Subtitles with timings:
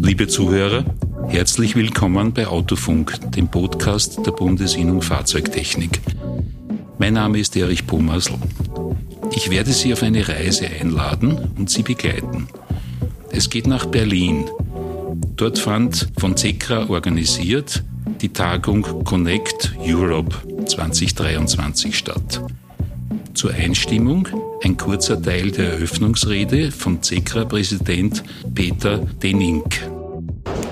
[0.00, 0.84] Liebe Zuhörer,
[1.28, 6.00] herzlich willkommen bei Autofunk, dem Podcast der Bundesinnung Fahrzeugtechnik.
[6.98, 8.34] Mein Name ist Erich Pomasl.
[9.32, 12.48] Ich werde Sie auf eine Reise einladen und Sie begleiten.
[13.30, 14.48] Es geht nach Berlin.
[15.36, 17.82] Dort fand von CECRA organisiert
[18.20, 20.34] die Tagung Connect Europe
[20.66, 22.40] 2023 statt.
[23.38, 24.26] Zur Einstimmung
[24.64, 29.80] ein kurzer Teil der Eröffnungsrede von CECRA-Präsident Peter Denink.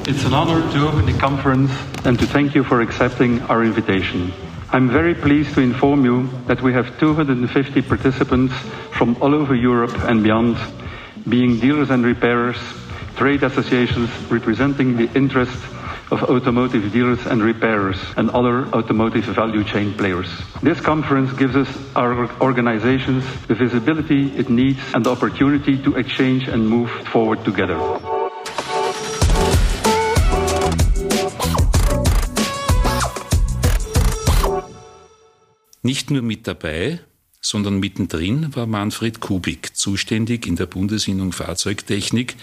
[0.08, 1.70] It's an honor to open the conference
[2.02, 4.32] and to thank you for accepting our invitation.
[4.72, 8.52] I'm very pleased to inform you that we have 250 participants
[8.90, 10.56] from all over Europe and beyond,
[11.28, 12.58] being dealers and repairers,
[13.14, 15.62] trade associations representing the interests
[16.10, 20.28] of automotive dealers and repairers and other automotive value chain players.
[20.62, 26.48] This conference gives us our organizations the visibility it needs and the opportunity to exchange
[26.48, 27.78] and move forward together.
[35.82, 36.98] Nicht nur mit dabei,
[37.40, 42.34] sondern mittendrin war Manfred Kubik, zuständig in der Bundesinnung Fahrzeugtechnik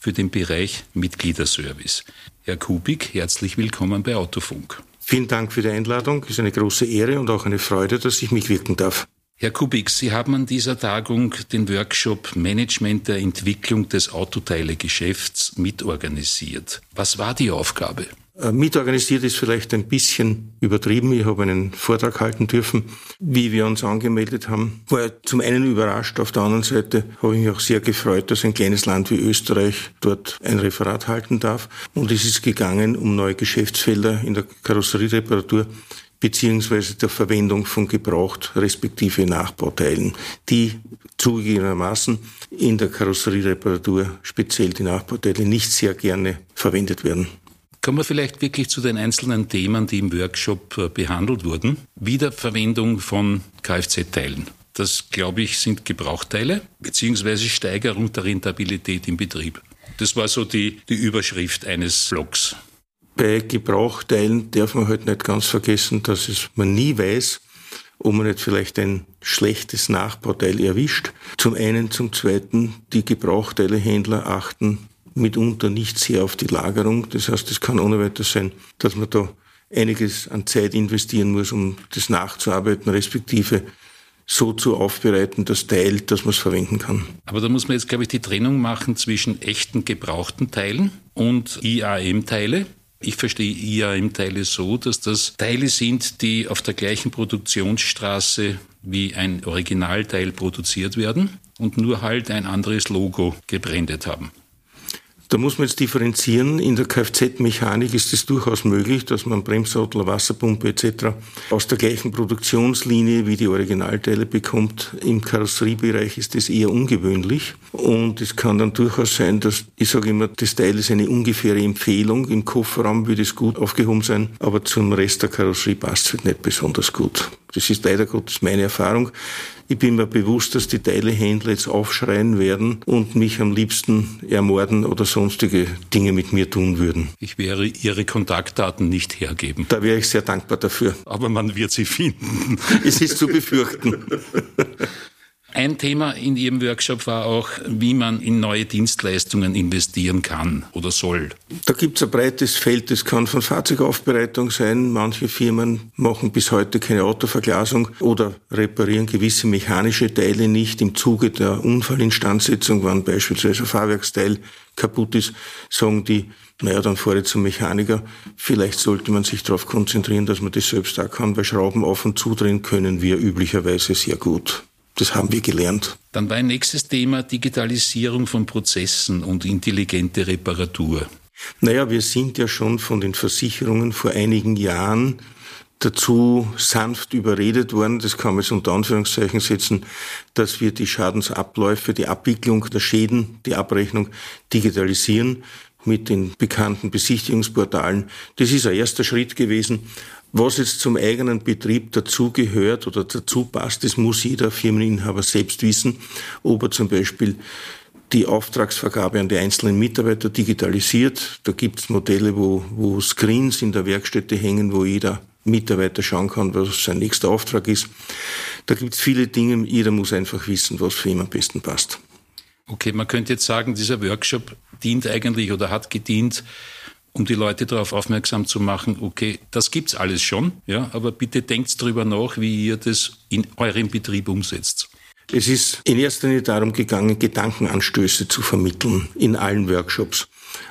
[0.00, 2.04] für den Bereich Mitgliederservice.
[2.42, 4.82] Herr Kubik, herzlich willkommen bei Autofunk.
[4.98, 6.24] Vielen Dank für die Einladung.
[6.24, 9.06] Es ist eine große Ehre und auch eine Freude, dass ich mitwirken darf.
[9.36, 16.82] Herr Kubik, Sie haben an dieser Tagung den Workshop Management der Entwicklung des Autoteilegeschäfts mitorganisiert.
[16.94, 18.06] Was war die Aufgabe?
[18.40, 21.12] Äh, mitorganisiert ist vielleicht ein bisschen übertrieben.
[21.12, 22.84] Ich habe einen Vortrag halten dürfen.
[23.18, 26.18] Wie wir uns angemeldet haben, war zum einen überrascht.
[26.20, 29.18] Auf der anderen Seite habe ich mich auch sehr gefreut, dass ein kleines Land wie
[29.18, 31.68] Österreich dort ein Referat halten darf.
[31.94, 35.66] Und es ist gegangen um neue Geschäftsfelder in der Karosseriereparatur
[36.18, 40.12] beziehungsweise der Verwendung von gebraucht respektive Nachbauteilen,
[40.50, 40.78] die
[41.16, 42.18] zugegebenermaßen
[42.50, 47.26] in der Karosseriereparatur, speziell die Nachbauteile, nicht sehr gerne verwendet werden.
[47.82, 51.78] Kommen wir vielleicht wirklich zu den einzelnen Themen, die im Workshop äh, behandelt wurden.
[51.96, 54.46] Wiederverwendung von Kfz-Teilen.
[54.74, 59.62] Das, glaube ich, sind Gebrauchteile beziehungsweise Steigerung der Rentabilität im Betrieb.
[59.96, 62.54] Das war so die, die Überschrift eines Blogs.
[63.16, 67.40] Bei Gebrauchteilen darf man halt nicht ganz vergessen, dass es, man nie weiß,
[67.98, 71.12] ob man nicht vielleicht ein schlechtes Nachbauteil erwischt.
[71.38, 77.08] Zum einen, zum zweiten, die Gebrauchteilehändler achten mitunter nicht sehr auf die Lagerung.
[77.10, 79.28] Das heißt, es kann ohne weiteres sein, dass man da
[79.74, 83.62] einiges an Zeit investieren muss, um das nachzuarbeiten, respektive
[84.26, 87.04] so zu aufbereiten, das Teil, dass man es verwenden kann.
[87.26, 91.58] Aber da muss man jetzt, glaube ich, die Trennung machen zwischen echten gebrauchten Teilen und
[91.62, 92.66] IAM-Teile.
[93.00, 99.44] Ich verstehe IAM-Teile so, dass das Teile sind, die auf der gleichen Produktionsstraße wie ein
[99.44, 104.30] Originalteil produziert werden und nur halt ein anderes Logo gebrandet haben.
[105.30, 106.58] Da muss man jetzt differenzieren.
[106.58, 111.14] In der Kfz-Mechanik ist es durchaus möglich, dass man Bremssattler, Wasserpumpe etc.
[111.50, 114.90] aus der gleichen Produktionslinie wie die Originalteile bekommt.
[115.04, 117.54] Im Karosseriebereich ist das eher ungewöhnlich.
[117.70, 121.62] Und es kann dann durchaus sein, dass, ich sage immer, das Teil ist eine ungefähre
[121.62, 122.26] Empfehlung.
[122.26, 126.24] Im Kofferraum würde es gut aufgehoben sein, aber zum Rest der Karosserie passt es halt
[126.24, 127.30] nicht besonders gut.
[127.52, 129.10] Das ist leider Gottes meine Erfahrung.
[129.68, 134.84] Ich bin mir bewusst, dass die Teilehändler jetzt aufschreien werden und mich am liebsten ermorden
[134.84, 137.10] oder sonstige Dinge mit mir tun würden.
[137.20, 139.66] Ich werde Ihre Kontaktdaten nicht hergeben.
[139.68, 140.96] Da wäre ich sehr dankbar dafür.
[141.04, 142.58] Aber man wird sie finden.
[142.84, 144.04] Es ist zu befürchten.
[145.52, 150.90] Ein Thema in Ihrem Workshop war auch, wie man in neue Dienstleistungen investieren kann oder
[150.90, 151.30] soll.
[151.66, 152.90] Da gibt es ein breites Feld.
[152.90, 154.92] Das kann von Fahrzeugaufbereitung sein.
[154.92, 160.80] Manche Firmen machen bis heute keine Autoverglasung oder reparieren gewisse mechanische Teile nicht.
[160.80, 164.38] Im Zuge der Unfallinstandsetzung, wenn beispielsweise ein Fahrwerksteil
[164.76, 165.32] kaputt ist,
[165.68, 166.30] sagen die,
[166.62, 168.02] naja, dann fahre ich zum Mechaniker.
[168.36, 172.04] Vielleicht sollte man sich darauf konzentrieren, dass man das selbst auch kann, weil Schrauben auf
[172.04, 174.62] und zudrehen können wir üblicherweise sehr gut.
[174.96, 175.96] Das haben wir gelernt.
[176.12, 181.08] Dann war ein nächstes Thema Digitalisierung von Prozessen und intelligente Reparatur.
[181.60, 185.20] Naja, wir sind ja schon von den Versicherungen vor einigen Jahren
[185.80, 189.86] dazu sanft überredet worden, das kann man jetzt unter Anführungszeichen setzen,
[190.34, 194.10] dass wir die Schadensabläufe, die Abwicklung der Schäden, die Abrechnung
[194.52, 195.42] digitalisieren
[195.86, 198.10] mit den bekannten Besichtigungsportalen.
[198.36, 199.90] Das ist ein erster Schritt gewesen.
[200.32, 205.96] Was jetzt zum eigenen Betrieb dazugehört oder dazu passt, das muss jeder Firmeninhaber selbst wissen,
[206.42, 207.36] ob er zum Beispiel
[208.12, 211.40] die Auftragsvergabe an die einzelnen Mitarbeiter digitalisiert.
[211.44, 216.28] Da gibt es Modelle, wo, wo Screens in der Werkstätte hängen, wo jeder Mitarbeiter schauen
[216.28, 217.88] kann, was sein nächster Auftrag ist.
[218.66, 221.98] Da gibt es viele Dinge, jeder muss einfach wissen, was für ihn am besten passt.
[222.66, 226.44] Okay, man könnte jetzt sagen, dieser Workshop dient eigentlich oder hat gedient,
[227.12, 231.42] um die Leute darauf aufmerksam zu machen, okay, das gibt's alles schon, ja, aber bitte
[231.42, 234.88] denkt drüber nach, wie ihr das in eurem Betrieb umsetzt.
[235.32, 240.28] Es ist in erster Linie darum gegangen, Gedankenanstöße zu vermitteln in allen Workshops.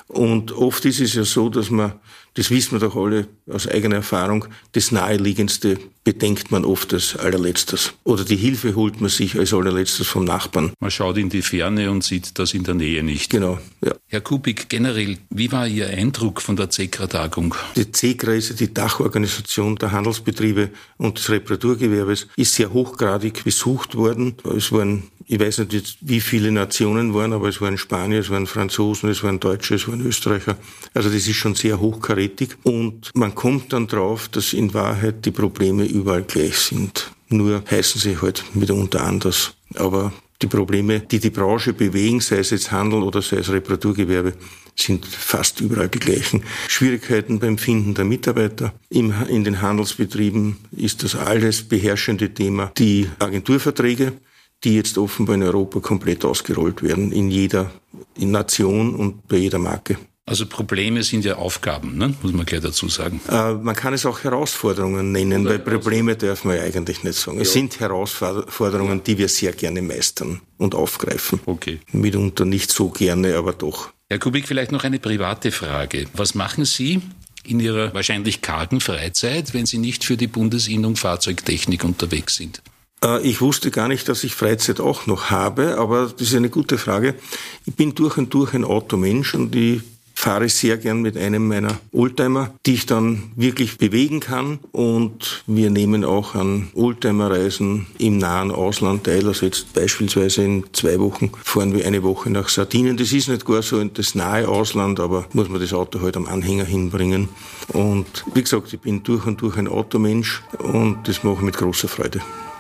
[0.08, 1.94] Und oft ist es ja so, dass man
[2.40, 7.94] das wissen wir doch alle aus eigener Erfahrung, das Naheliegendste bedenkt man oft als allerletztes.
[8.04, 10.72] Oder die Hilfe holt man sich als allerletztes vom Nachbarn.
[10.80, 13.30] Man schaut in die Ferne und sieht das in der Nähe nicht.
[13.30, 13.94] Genau, ja.
[14.08, 17.56] Herr Kubik, generell, wie war Ihr Eindruck von der CECRA-Tagung?
[17.76, 24.36] Die CECRA ist die Dachorganisation der Handelsbetriebe und des Reparaturgewerbes, ist sehr hochgradig besucht worden.
[24.56, 28.48] Es waren ich weiß nicht, wie viele Nationen waren, aber es waren Spanier, es waren
[28.48, 30.58] Franzosen, es waren Deutsche, es waren Österreicher.
[30.94, 32.58] Also das ist schon sehr hochkarätig.
[32.64, 37.12] Und man kommt dann drauf, dass in Wahrheit die Probleme überall gleich sind.
[37.30, 39.54] Nur heißen sie halt mitunter anders.
[39.76, 40.12] Aber
[40.42, 44.34] die Probleme, die die Branche bewegen, sei es jetzt Handel oder sei es Reparaturgewerbe,
[44.76, 46.44] sind fast überall die gleichen.
[46.68, 48.74] Schwierigkeiten beim Finden der Mitarbeiter.
[48.90, 54.14] in den Handelsbetrieben ist das alles beherrschende Thema die Agenturverträge
[54.64, 57.72] die jetzt offenbar in Europa komplett ausgerollt werden, in jeder
[58.18, 59.98] in Nation und bei jeder Marke.
[60.30, 62.14] Also Probleme sind ja Aufgaben, ne?
[62.22, 63.20] muss man gleich dazu sagen.
[63.28, 67.16] Äh, man kann es auch Herausforderungen nennen, Oder weil Probleme dürfen wir ja eigentlich nicht
[67.18, 67.38] sagen.
[67.38, 67.42] Ja.
[67.42, 71.40] Es sind Herausforderungen, die wir sehr gerne meistern und aufgreifen.
[71.48, 71.80] Okay.
[71.94, 73.90] Mitunter nicht so gerne, aber doch.
[74.08, 76.06] Herr Kubik, vielleicht noch eine private Frage.
[76.14, 77.02] Was machen Sie
[77.44, 82.62] in Ihrer wahrscheinlich kargen Freizeit, wenn Sie nicht für die Bundesinnung Fahrzeugtechnik unterwegs sind?
[83.04, 86.50] Äh, ich wusste gar nicht, dass ich Freizeit auch noch habe, aber das ist eine
[86.50, 87.16] gute Frage.
[87.66, 89.82] Ich bin durch und durch ein Automensch und ich
[90.20, 94.60] fahre sehr gern mit einem meiner Oldtimer, die ich dann wirklich bewegen kann.
[94.74, 99.26] Und wir nehmen auch an Oldtimer-Reisen im nahen Ausland teil.
[99.26, 102.98] Also jetzt beispielsweise in zwei Wochen fahren wir eine Woche nach Sardinien.
[102.98, 106.26] Das ist nicht gar so das nahe Ausland, aber muss man das Auto halt am
[106.26, 107.30] Anhänger hinbringen.
[107.70, 111.58] Und wie gesagt, ich bin durch und durch ein Automensch und das mache ich mit
[111.58, 112.20] großer Freude.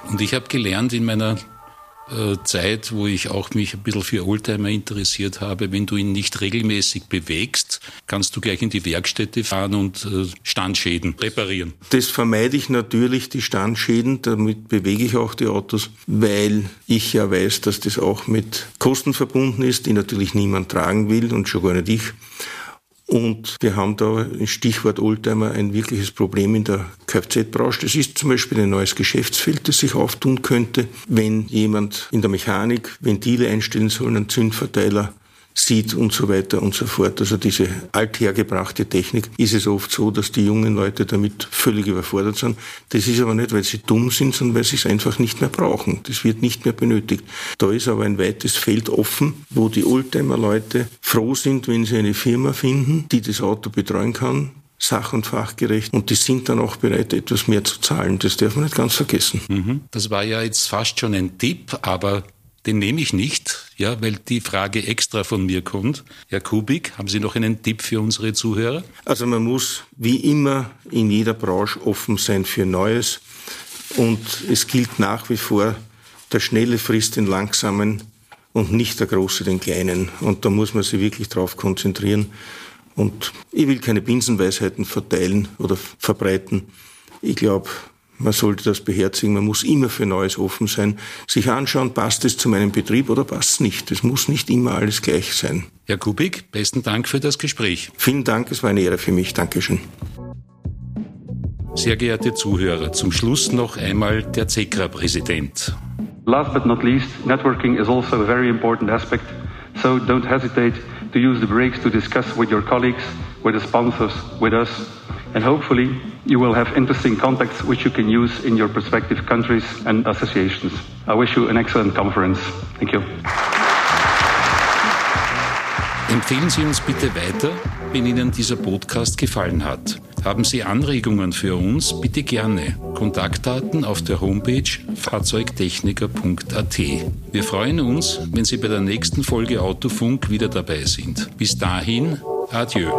[0.09, 1.37] Und ich habe gelernt in meiner
[2.09, 6.11] äh, Zeit, wo ich auch mich ein bisschen für Oldtimer interessiert habe, wenn du ihn
[6.11, 11.73] nicht regelmäßig bewegst, kannst du gleich in die Werkstätte fahren und äh, Standschäden reparieren.
[11.91, 17.29] Das vermeide ich natürlich, die Standschäden, damit bewege ich auch die Autos, weil ich ja
[17.29, 21.61] weiß, dass das auch mit Kosten verbunden ist, die natürlich niemand tragen will und schon
[21.61, 22.01] gar nicht ich.
[23.09, 27.81] Und wir haben da, Stichwort Oldtimer, ein wirkliches Problem in der Kfz-Branche.
[27.81, 32.29] Das ist zum Beispiel ein neues Geschäftsfeld, das sich auftun könnte, wenn jemand in der
[32.29, 35.11] Mechanik Ventile einstellen soll, einen Zündverteiler
[35.65, 37.19] sieht und so weiter und so fort.
[37.19, 42.37] Also diese althergebrachte Technik ist es oft so, dass die jungen Leute damit völlig überfordert
[42.37, 42.57] sind.
[42.89, 45.49] Das ist aber nicht, weil sie dumm sind, sondern weil sie es einfach nicht mehr
[45.49, 45.99] brauchen.
[46.03, 47.23] Das wird nicht mehr benötigt.
[47.57, 52.13] Da ist aber ein weites Feld offen, wo die Oldtimer-Leute froh sind, wenn sie eine
[52.13, 56.77] Firma finden, die das Auto betreuen kann, sach- und fachgerecht und die sind dann auch
[56.77, 58.17] bereit, etwas mehr zu zahlen.
[58.19, 59.41] Das darf man nicht ganz vergessen.
[59.49, 59.81] Mhm.
[59.91, 62.23] Das war ja jetzt fast schon ein Tipp, aber
[62.65, 66.03] den nehme ich nicht, ja, weil die Frage extra von mir kommt.
[66.27, 68.83] Herr Kubik, haben Sie noch einen Tipp für unsere Zuhörer?
[69.05, 73.21] Also man muss wie immer in jeder Branche offen sein für Neues
[73.95, 74.19] und
[74.49, 75.75] es gilt nach wie vor,
[76.31, 78.03] der Schnelle frisst den Langsamen
[78.53, 80.09] und nicht der Große den Kleinen.
[80.21, 82.31] Und da muss man sich wirklich drauf konzentrieren.
[82.95, 86.63] Und ich will keine Binsenweisheiten verteilen oder verbreiten.
[87.21, 87.69] Ich glaube,
[88.19, 89.33] man sollte das beherzigen.
[89.33, 90.99] Man muss immer für Neues offen sein.
[91.25, 93.91] Sich anschauen, passt es zu meinem Betrieb oder passt es nicht.
[93.91, 95.65] Es muss nicht immer alles gleich sein.
[95.85, 97.91] Herr Kubik, besten Dank für das Gespräch.
[97.97, 99.33] Vielen Dank, es war eine Ehre für mich.
[99.33, 99.79] Dankeschön.
[101.75, 105.73] Sehr geehrte Zuhörer, zum Schluss noch einmal der CECRA-Präsident.
[106.25, 109.23] Last but not least, networking is also a very important aspect.
[109.81, 110.73] So don't hesitate
[111.13, 113.01] to use the breaks to discuss with your colleagues,
[113.43, 114.11] with the sponsors,
[114.41, 114.69] with us.
[115.33, 115.89] And hopefully,
[116.25, 120.73] you will have interesting contacts which you can use in your respective countries and associations.
[121.07, 122.39] I wish you an excellent conference.
[122.79, 123.01] Thank you.
[126.09, 127.51] Empfehlen Sie uns bitte weiter,
[127.93, 130.01] wenn Ihnen dieser Podcast gefallen hat.
[130.25, 132.01] Haben Sie Anregungen für uns?
[132.01, 132.75] Bitte gerne.
[132.95, 134.63] Kontaktdaten auf der Homepage
[134.95, 136.79] fahrzeugtechniker.at.
[137.31, 141.29] Wir freuen uns, wenn Sie bei der nächsten Folge Autofunk wieder dabei sind.
[141.37, 142.19] Bis dahin,
[142.51, 142.89] adieu.